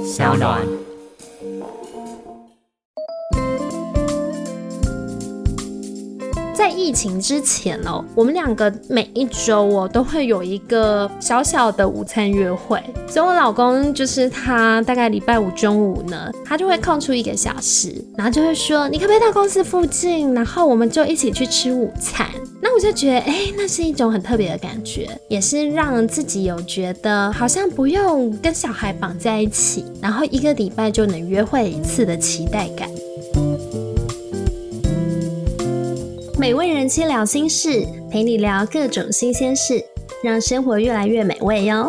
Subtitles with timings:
[0.00, 0.91] 小暖。
[6.62, 12.80] 在疫情之前哦，我们两个每一周哦都会有一个小小的午餐约会。
[13.08, 22.28] 所以我老公就是他大概礼拜五中午呢，他就会空出一个小时，然后就会说你可不可以到公司附近，然后我们就一起去吃午餐。
[22.60, 32.88] 那我就觉得哎，那是一种很特别的感觉，也是让自己有觉得好像不用跟小孩绑在一起，然后一个礼拜就能约会一次的期待感。
[36.42, 39.80] 美味人妻聊心事，陪你聊各种新鲜事，
[40.24, 41.88] 让生活越来越美味哟。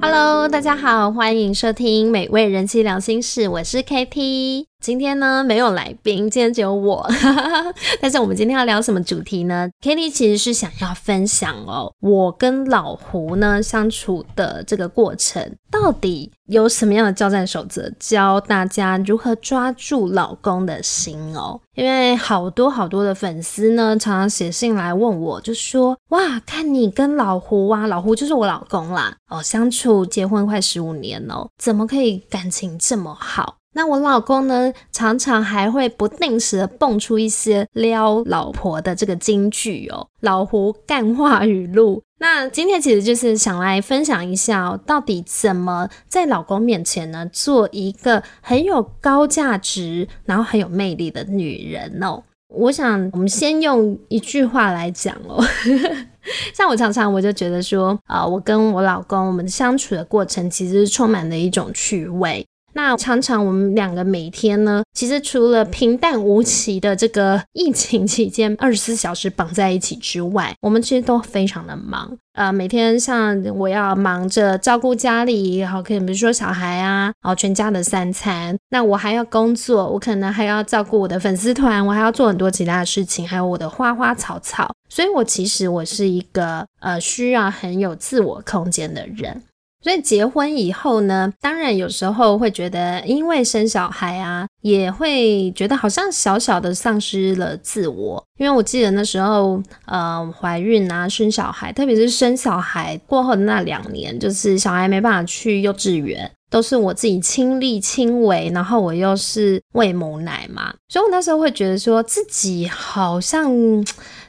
[0.00, 4.64] Hello，大家好，欢迎收听美味人妻聊心事，我是 KT。
[4.82, 7.08] 今天呢没有来宾，今天只有我。
[8.00, 21.60] 但是我们今天要聊什么主题呢？Kitty 其实是想要分享哦，我跟老胡呢相处的这个过程，到底有什么样的交战守则，教大家如何抓住老公的心哦。
[21.74, 33.56] 因为好多好多的粉丝呢，常常写信来问我，就说哇，看你跟老胡啊，老胡就是我老公啦，哦，相处结婚快十五年哦，怎么可以感情这么好？
[33.76, 42.02] 那我老公呢，常常还会不定时的蹦出一些撩老婆的这个金句哦，老胡干话语录。
[42.18, 52.22] 那今天其实就是想来分享一下，到底怎么在老公面前呢，做一个很有高价值，然后很有魅力的女人哦。
[52.48, 55.44] 我想我们先用一句话来讲哦，
[56.56, 62.46] 像我常常我就觉得说，啊，我跟我老公我们相处的过程，其实是充满了一种趣味。
[62.76, 72.14] 那常常我们两个每天呢，其实除了平淡无奇的这个疫情期间二十四小时绑在一起之外，我们其实都非常的忙。
[72.34, 78.54] 呃，每天像我要忙着照顾家里，好，可能比如说小孩啊，然后全家的三餐。
[78.68, 84.70] 那我还要工作，我可能还要照顾我的粉丝团，我还要做很多其他的事情，还有我的花花草草。
[84.90, 89.42] 所以，我其实我是一个呃需要很有自我空间的人。
[89.86, 98.20] 所以结婚以后呢，当然有时候会觉得，因为生小孩啊，也会觉得好像小小的丧失了自我。
[98.36, 113.84] 因为我记得那时候，呃，怀孕啊，生小孩，特别是生小孩过后的那两年，就是小孩没办法去幼稚园，都是我自己亲力亲为，然后我又是喂母奶嘛，所以我那时候会觉得说自己好像。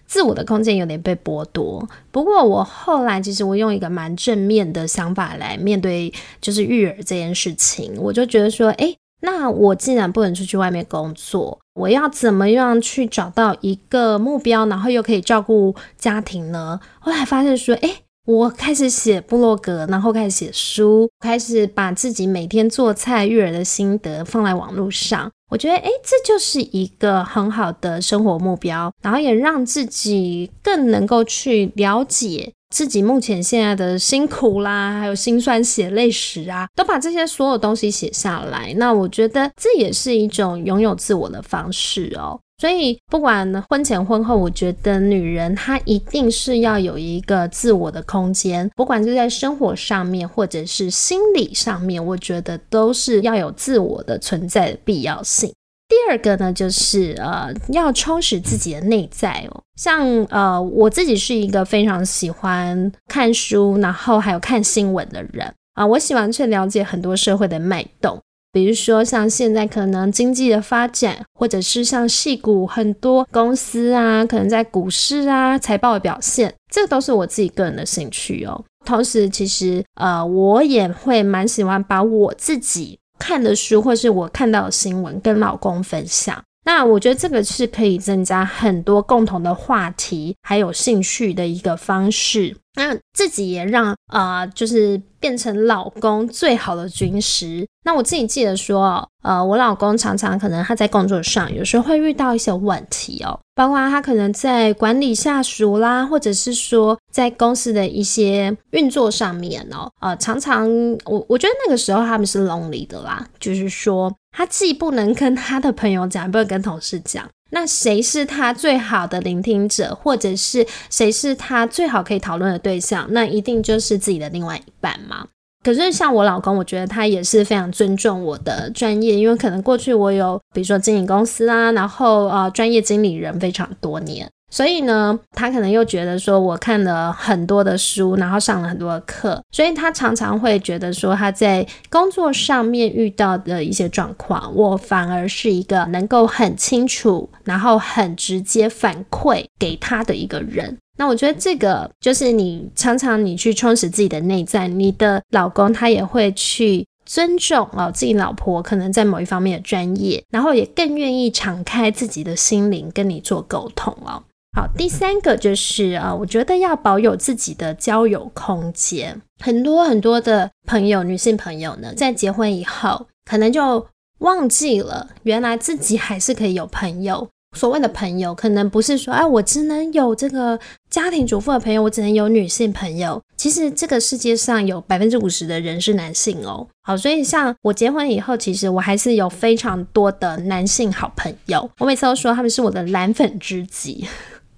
[0.08, 16.80] 自我的空间有点被剥夺，不过我后来其实我用一个蛮正面的想法来面对，就是育儿这件事情，我就觉得说，哎，那我既然不能出去外面工作，我要怎么样去找到一个目标，然后又可以照顾家庭呢？
[17.00, 17.90] 后来发现说，哎，
[18.28, 25.32] 我开始写部落格，然后开始写书，开始把自己每天做菜育儿的心得放在网络上。
[25.50, 38.74] 我觉得，哎，这就是一个很好的生活目标，然后也让自己更能够去了解自己目前现在的辛苦啦，还有辛酸血泪史啊，都把这些所有东西写下来。
[38.76, 42.38] 那我觉得这也是一种拥有自我的方式哦。
[42.60, 55.54] 所以，不管婚前婚后，我觉得女人她一定是要有一个自我的空间，不管是在生活上面，或者是心理上面，我觉得都是要有自我的存在的必要性。
[55.88, 59.62] 第二个呢，就是呃，要充实自己的内在哦。
[59.76, 68.20] 像呃，我自己是一个非常喜欢看书，然后还有看新闻的人啊，我喜欢去了解很多社会的脉动。
[68.58, 78.66] 比如说，像现在可能经济的发展，或者是像戏股很多公司啊，可能在股市啊财报的表现，这都是我自己个人的兴趣哦。
[78.84, 86.42] 同时，其实呃，我也会蛮喜欢把我自己看的书，或是我看到的新闻跟老公分享。
[86.66, 92.56] 那我觉得这个是可以增加很多共同的话题，还有兴趣的一个方式。
[92.78, 97.68] 那自己也让啊，就是变成老公最好的军师。
[97.84, 110.70] 那我自己记得说，呃，我老公常常可能他在工作上有时候会遇到一些问题哦，包括他可能在管理下属啦，或者是说在公司的一些运作上面哦，呃，常常
[111.06, 117.28] 我我觉得那个时候他们是 lonely 的啦，就是说他既不能跟他的朋友讲，不能跟同事讲。
[117.50, 123.08] 那谁是他最好的聆听者，或者是谁是他最好可以讨论的对象？
[123.12, 125.28] 那一定就是自己的另外一半嘛。
[125.64, 150.78] 可是像我老公，我觉得他也是非常尊重我的专业，因为可能过去我有比如说经营公司啊，然后呃专业经理人非常多年，所以呢，他可能又觉得说，我看了很多的书，然后上了很多的课，所以他常常会觉得说，他在工作上面遇到的一些状况，我反而是一个能够很清楚，然后很直接反馈给他的一个人。
[150.98, 156.86] 那我觉得这个就是你常常你去充实自己的内在，你的老公他也会去。
[157.10, 164.22] 尊重哦，自己老婆可能在某一方面的专业，然后也更愿意敞开自己的心灵跟你做沟通哦。
[164.58, 169.22] 好，第三个就是啊，我觉得要保有自己的交友空间。
[169.40, 173.86] 很多很多的朋友，女性朋友呢，在结婚以后，可能就
[174.22, 177.28] 忘记了原来自己还是可以有朋友。
[177.56, 183.22] 所谓的朋友，可能不是说，哎，我只能有这个家庭主妇的朋友，我只能有女性朋友。
[183.36, 186.66] 其实这个世界上有百分之五十的人是男性哦。
[186.82, 191.70] 好，所以像我结婚以后，其实我还是有非常多的男性好朋友。
[191.78, 194.08] 我每次都说他们是我的蓝粉知己。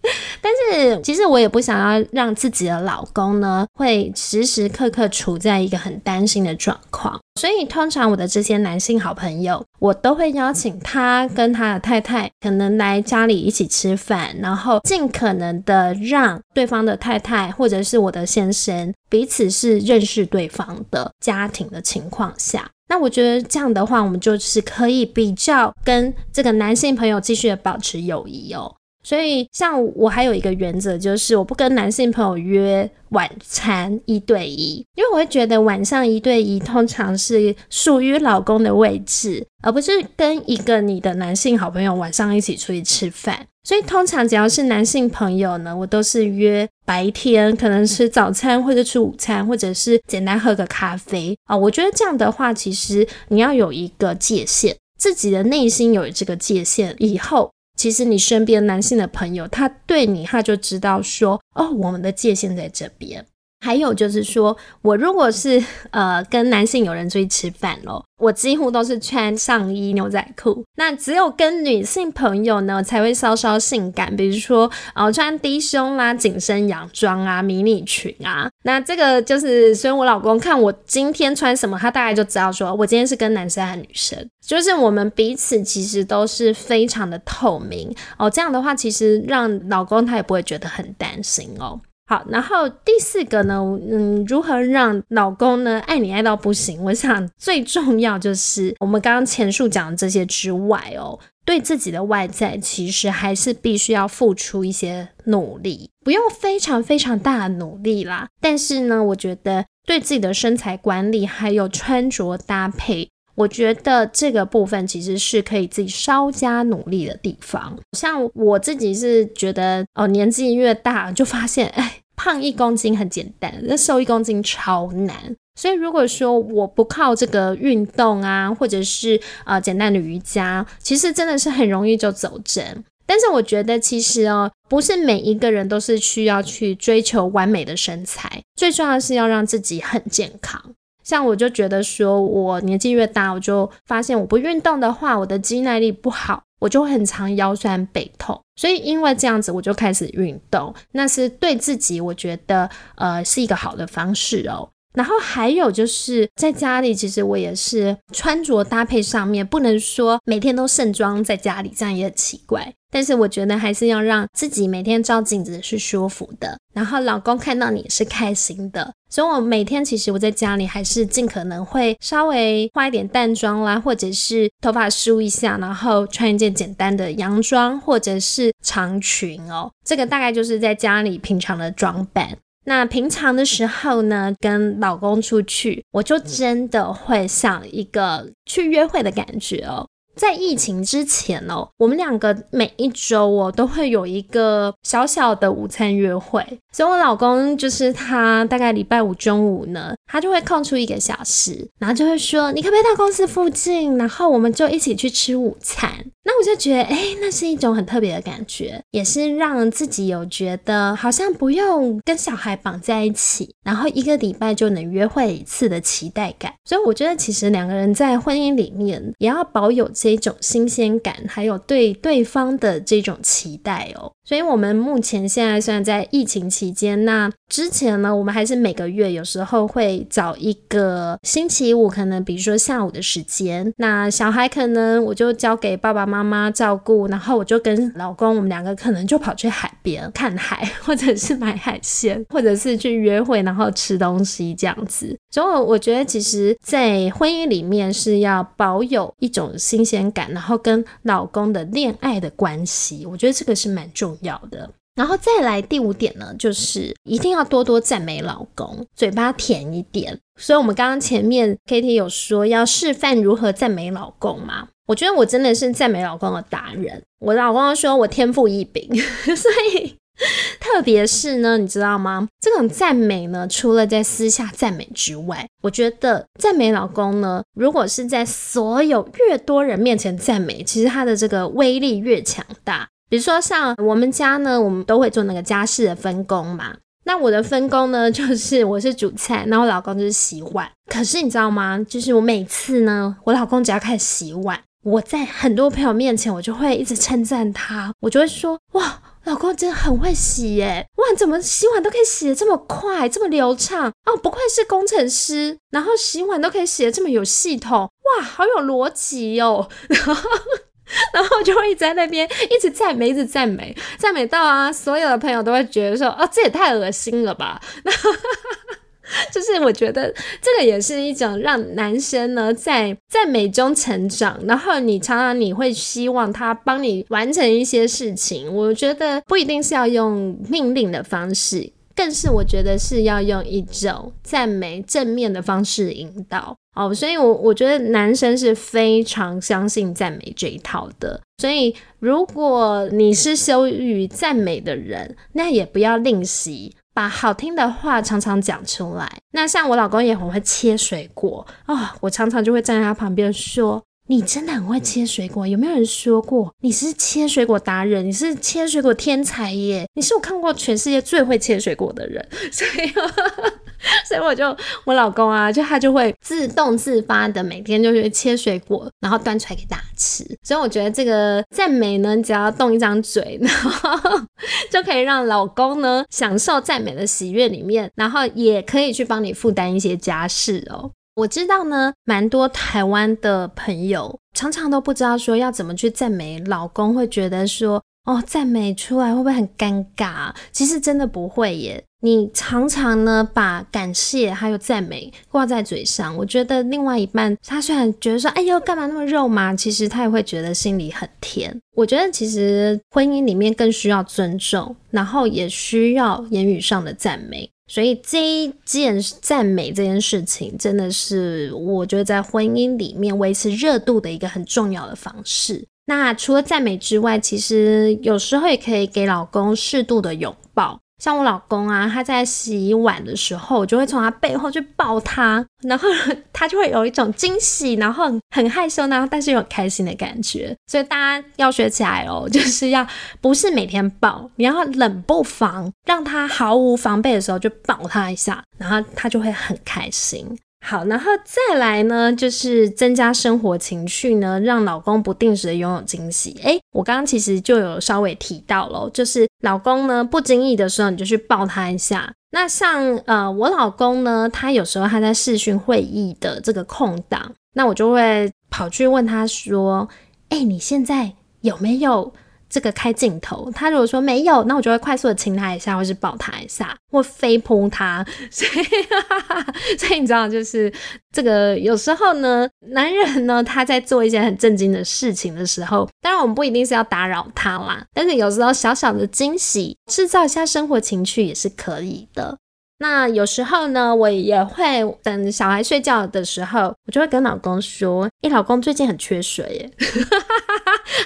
[0.41, 7.19] 但是其实我也不想要让自己的老公呢，会时时刻刻处在一个很担心的状况。
[7.39, 28.73] 所以通常我的这些男性好朋友，我都会邀请他跟他的太太可能来家里一起吃饭，然后尽可能的让对方的太太或者是我的先生彼此是认识对方的家庭的情况下，那我觉得这样的话，我们就是可以比较跟这个男性朋友继续保持友谊哦。
[29.09, 43.47] 所以，像我还有一个原则，就是我不跟男性朋友约晚餐一对一，因为我会觉得晚上一对一通常是属于老公的位置，而不是跟一个你的男性好朋友晚上一起出去吃饭。
[43.63, 51.57] 所以，通常只要是男性朋友呢，我都是约白天，可能吃早餐或者吃午餐，或者是简单喝个咖啡啊。
[51.57, 57.49] 我觉得这样的话，其实你要有一个界限，自己的内心有这个界限以后。
[57.79, 63.25] 其实你身边男性的朋友，他对你，他就知道说，哦，我们的界限在这边。
[63.61, 70.63] 还有就是说，我如果是呃跟男性有人出去吃饭咯，我几乎都是穿上衣牛仔裤。
[70.77, 78.49] 那只有跟女性朋友呢，才会稍稍性感，比如说呃穿低胸啦、紧身洋装啊、迷你裙啊。
[78.63, 84.29] 那这个就是，所以我老公看我今天穿什么，他大概就知道说我今天是跟男生还是女生。
[84.45, 88.29] 就是我们彼此其实都是非常的透明哦。
[88.29, 91.79] 这样的话，其实让老公他也不会觉得很担心哦。
[92.09, 96.83] 好，然后第四个呢，嗯，如何让老公呢爱你爱到不行？
[96.85, 108.27] 我想最重要就是我们刚刚前述讲的这些之外哦，对自己的外在其实还是必须要付出一些努力，不用非常非常大的努力啦。
[108.41, 113.11] 但是呢，我觉得对自己的身材管理还有穿着搭配。
[113.35, 117.79] 我觉得这个部分其实是可以自己稍加努力的地方。
[117.97, 125.15] 像我自己是觉得，哦，年纪越大就发现，哎，胖一公斤很简单，那瘦一公斤超难。
[125.55, 132.83] 所以如果说我不靠这个运动啊，或者是呃简单的瑜伽，其实真的是很容易就走针。
[133.05, 140.61] 但是我觉得其实哦，不是每一个人都是需要去追求完美的身材，最重要的是要让自己很健康。
[141.01, 148.41] 像我就觉得说，我年纪越大，我就发现我不运动的话，我的肌耐力不好，我就会很常腰酸背痛。
[148.59, 154.69] 所以因为这样子，我就开始运动，那是对自己我觉得呃是一个好的方式哦。
[154.93, 162.73] 然后还有就是在家里，其实我也是穿着搭配上面不能说每天都盛装在家里，这样也很奇怪。
[162.91, 168.91] 但是我觉得还是要让自己每天照镜子是舒服的，然后老公看到你是开心的。
[169.11, 179.69] 所以我每天其实我在家里还是尽可能会稍微化一点淡妆啦，或者是头发梳一下，然后穿一件简单的洋装或者是长裙哦。
[179.85, 182.35] 这个大概就是在家里平常的装扮。
[182.69, 189.87] 那平常的时候呢，跟老公出去，我就真的会像一个去约会的感觉哦。
[190.19, 205.89] 在疫情之前哦，我们两个每一周哦都会有一个小小的午餐约会，所以我老公就是他大概礼拜五中午呢，他就会空出一个小时，然后就会说你可不可以到公司附近，然后我们就一起去吃午餐。
[206.25, 216.53] 那我就觉得，哎，那是一种很特别的感觉，也是让自己有觉得好像不用跟小孩绑在一起，然后一个礼拜就能约会一次的期待感。
[216.65, 220.08] 所以我觉得，其实两个人在婚姻里面也要保有这。
[220.15, 224.11] 这种新鲜感，还有对对方的这种期待哦。
[224.25, 245.17] 所以，我们目前现在虽然在疫情期间，那之前呢，我们还是每个月有时候会找一个星期五，可能比如说下午的时间，那小孩可能我就交给爸爸妈妈照顾，然后我就跟老公，我们两个可能就跑去海边看海，或者是买海鲜，或者是去约会，然后吃东西这样子。
[245.31, 254.15] 所以，我觉得其实，在婚姻里面是要保有一种新鲜感，然后跟老公的恋爱的关系，我觉得这个是蛮重。
[254.21, 260.19] 要的，然后再来第五点呢，就是一定要多多赞美老公，嘴巴甜一点。
[260.37, 264.67] 所以，我们刚刚前面 Kitty 有说要示范如何赞美老公嘛？
[264.87, 267.01] 我觉得我真的是赞美老公的达人。
[267.19, 268.89] 我老公说我天赋异禀，
[269.35, 269.95] 所以
[270.59, 272.27] 特别是呢，你知道吗？
[272.41, 282.87] 这种赞美呢，除了在私下赞美之外，我觉得赞美老公呢，如果是在所有越多人面前赞美，其实他的这个威力越强大。
[283.09, 286.75] 比如说像我们家呢，我们都会做那个家事的分工嘛。
[287.05, 290.69] 那我的分工呢，就是我是煮菜，然后老公就是洗碗。
[290.91, 291.83] 可是你知道吗？
[291.89, 300.87] 就是我每次呢，我老公只要开始洗碗，我在很多朋友面前，我就会一直称赞他，我就会说：哇，老公真的很会洗耶！
[300.95, 304.17] 哇，怎么洗碗都可以洗得这么快，这么流畅哦？
[304.17, 309.69] 不愧是工程师，然后洗碗都可以洗得这么有系统，哇，好有逻辑哦。
[311.13, 317.61] 然后就会一直在那边一直赞美，一直赞美，赞美到啊，所有的朋友都会觉得说，哦，这也太恶心了吧。
[319.31, 324.39] 就是我觉得这个也是一种让男生呢在赞美中成长。
[324.45, 331.71] 然后你常常你会希望他帮你完成一些事情，我觉得不一定是要用命令的方式。
[331.95, 341.19] 更是我觉得是要用一种赞美正面的方式引导哦，所以，我我觉得男生是非常相信赞美这一套的。
[341.41, 349.09] 所以，如果你是羞于赞美的人，那也不要吝惜，把好听的话常常讲出来。
[349.31, 353.83] 那像我老公也很会切水果啊，我常常就会站在他旁边说。
[354.11, 358.03] 你真的很会切水果，有没有人说过你是切水果达人？
[358.07, 359.87] 你是切水果天才耶！
[359.93, 362.91] 你是我看过全世界最会切水果的人， 所以，
[364.09, 370.25] 所以我就我老公啊，就他就会自动自发的每天就是切水果，然后端出来给大家吃。
[370.41, 374.19] 所以我觉得这个赞美呢，只要动一张嘴，然后
[374.71, 380.89] 就可以让老公呢享受赞美的喜悦里面，然后也可以去帮你负担一些家事哦。
[381.15, 390.33] 我知道呢，蛮多台湾的朋友常常都不知道说要怎么去赞美老公，会觉得说哦，赞美出来会不会很尴尬？
[390.51, 391.83] 其实真的不会耶。
[392.01, 401.55] 你常常呢把感谢还有赞美挂在嘴上，我觉得另外一半他虽然觉得说哎呦干嘛那么肉麻，其实他也会觉得心里很甜。
[401.75, 407.47] 我觉得其实婚姻里面更需要尊重，然后也需要言语上的赞美。
[407.67, 415.63] 所以这一件赞美这件事情，真的是我觉得在婚姻里面维持热度的一个很重要的方式。
[415.89, 420.79] 那除了赞美之外，其实有时候也可以给老公适度的拥抱。
[421.03, 425.87] 像我老公啊，他在洗碗的时候，我就会从他背后去抱他，然后
[426.31, 428.05] 他就会有一种惊喜，然后
[428.35, 430.55] 很害羞，然后但是又很开心的感觉。
[430.67, 432.85] 所以大家要学起来哦， 就是要
[433.19, 440.37] 不是每天抱，你要冷不防让他毫无防备的时候就抱他一下，然后他就会很开心。
[440.61, 446.37] 好，然后再来呢，就是增加生活情趣呢，让老公不定时的拥有惊喜。
[446.43, 452.13] 诶，我刚刚其实就有稍微提到了，就是老公呢不经意的时候，你就去抱他一下。
[452.31, 459.87] 那像呃我老公呢，他有时候他在视讯会议的这个空档，那我就会跑去问他说
[460.29, 462.13] ：“哎，你现在有没有？”
[462.49, 468.03] 这个开镜头，他如果说没有，那我就会快速的亲他一下，或是抱他一下，或飞扑他。
[468.31, 470.71] 所以，所以你知道，就是
[471.11, 482.37] 这个有时候呢，男人呢他在做一些很震惊的事情的时候，当然我们不一定是要打扰他啦，但是有时候小小的惊喜，制造一下生活情趣也是可以的。
[482.81, 489.71] 那有时候呢，我也会等小孩睡觉的时候，我就会跟老公说：“哎，老公最近很缺水耶，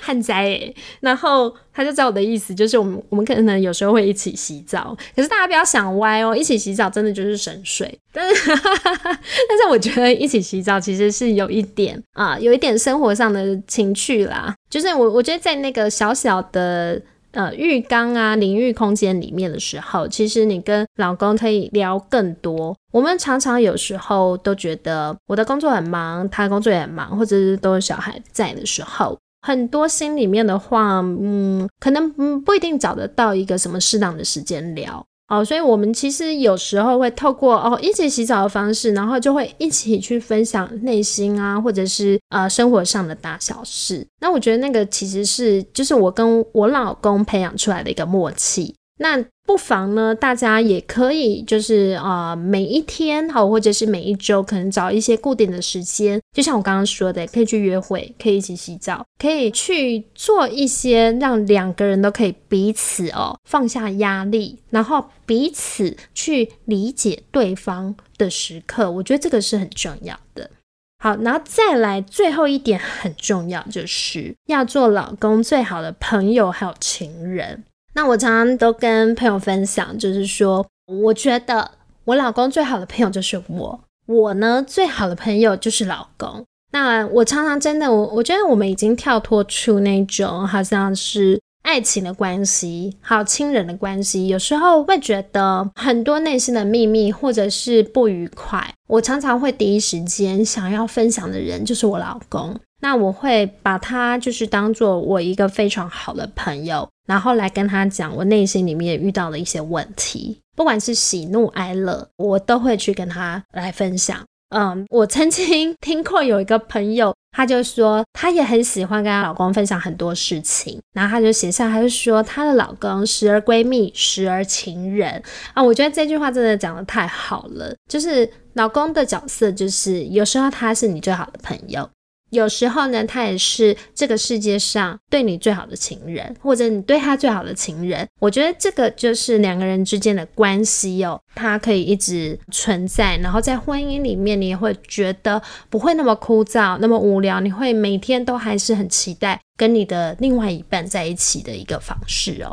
[0.04, 7.98] 旱灾耶。”然后他就知道我的意思，就是我们我们可能有时候会一起洗澡，可是大家不要想歪哦，一起洗澡真的就是省水。
[8.12, 17.02] 但是但是我觉得一起洗澡其实是有一点啊，有一点生活上的情趣啦，就是我我觉得在那个小小的。
[17.34, 22.76] 呃浴缸啊淋浴空间里面的时候，其实你跟老公可以聊更多。
[22.92, 35.06] 我们常常有时候都觉得我的工作很忙，他工作也很忙，或者是都有小孩在的时候，很多心里面的话，嗯，可能不一定找得到一个什么适当的时间聊。
[35.30, 44.06] 哦，所以我们其实有时候会透过哦一起洗澡的方式，然后就会一起去分享内心啊，或者是呃生活上的大小事。
[44.20, 48.76] 那我觉得那个其实是就是我跟我老公培养出来的一个默契。
[49.00, 68.90] 那不妨呢，大家也可以就是啊，每一天好，或者是每一周，可能找一些固定的时间，就像我刚刚说的，可以去约会，可以一起洗澡，可以去做一些让两个人都可以彼此哦放下压力，然后彼此去理解对方的时刻。
[68.90, 70.50] 我觉得这个是很重要的。
[71.00, 77.66] 好，然后再来最后一点很重要，就是要做老公最好的朋友，还有情人。
[77.96, 81.72] 那我常常都跟朋友分享，就是说，我觉得
[82.06, 86.44] 我老公最好的朋友就是我，我呢最好的朋友就是老公。
[86.72, 102.60] 那我常常真的，我我觉得我们已经跳脱出那种好像是爱情的关系，还有亲人的关系，有时候会觉得很多内心的秘密或者是不愉快，我常常会第一时间想要分享的人就是我老公。
[102.84, 106.86] 那我会把他就是当做我一个非常好的朋友。
[107.08, 114.18] 然后来跟他讲我内心里面遇到的一些问题，不管是喜怒哀乐，我都会去跟他来分享。
[114.50, 125.22] 嗯，我曾经 听过有一个朋友，他就说他也很喜欢跟她老公分享很多事情，然后他就写下，他就说她的老公时而闺蜜，时而情人
[125.54, 125.64] 啊。
[125.64, 131.90] 我觉得这句话真的讲的太好了，就是老公的角色，就是有时候他是你最好的朋友。
[132.34, 138.08] 有时候呢，他也是这个世界上对你最好的情人，或者你对他最好的情人。
[138.20, 143.16] 我觉得这个就是两个人之间的关系哦，它可以一直存在。
[143.18, 152.52] 然后在婚姻里面，你也会觉得不会那么枯燥、那么无聊，你会每天都还是很期待跟你的另外一半在一起的一个方式哦。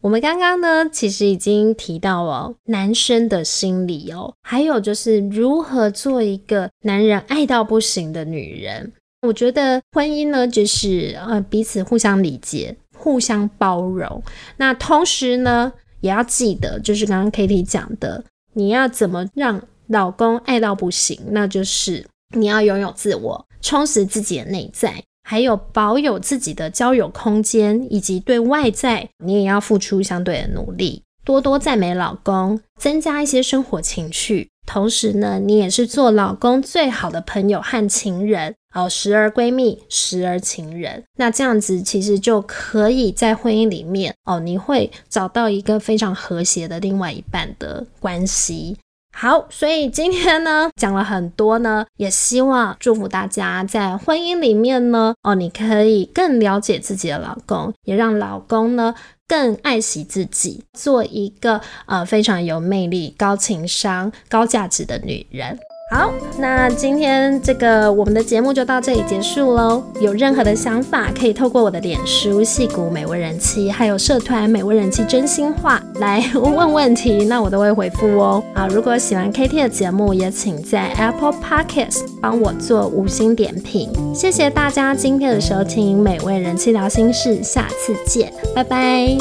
[0.00, 8.92] 我们刚刚呢，其实已经提到哦，男生的心理哦，还有就是如何做一个男人爱到不行的女人。
[9.22, 14.22] 我觉得婚姻呢，就是呃彼此互相理解、互相包容。
[14.58, 21.20] 那同时呢，也要记得，就是刚刚 Kitty 讲的，你要怎么让老公爱到不行？
[21.30, 22.06] 那就是
[22.36, 34.48] 你要拥有自我，充实自己的内在，还有保有自己的交友空间，以及对外在，你也要付出相对的努力，多多赞美老公，增加一些生活情趣。
[34.64, 38.54] 同时呢，你也是做老公最好的朋友和情人。
[38.74, 48.76] 哦，时而闺蜜，时而情人，那这样子其实就可以在婚姻里面哦，你会找到一个非常和谐的另外一半的关系。
[49.16, 58.94] 好，所以今天呢讲了很多呢，也希望祝福大家在婚姻里面呢哦，你可以更了解自己的老公，也让老公呢
[59.26, 65.58] 更爱惜自己，做一个呃非常有魅力、高情商、高价值的女人。
[65.90, 69.82] 好，那今天这个我们的节目就到这里结束喽。
[70.02, 78.44] 有任何的想法，可以透过我的脸书“戏骨美味人妻”还有社团“美味人妻真心话”来问问题，那我都会回复哦。
[78.54, 83.90] 好，如果喜欢 KT 的节目，也请在 Apple Podcast 帮我做五星点评。
[84.14, 89.16] 谢谢大家今天的收听，美味人气聊心事，下次见，拜拜。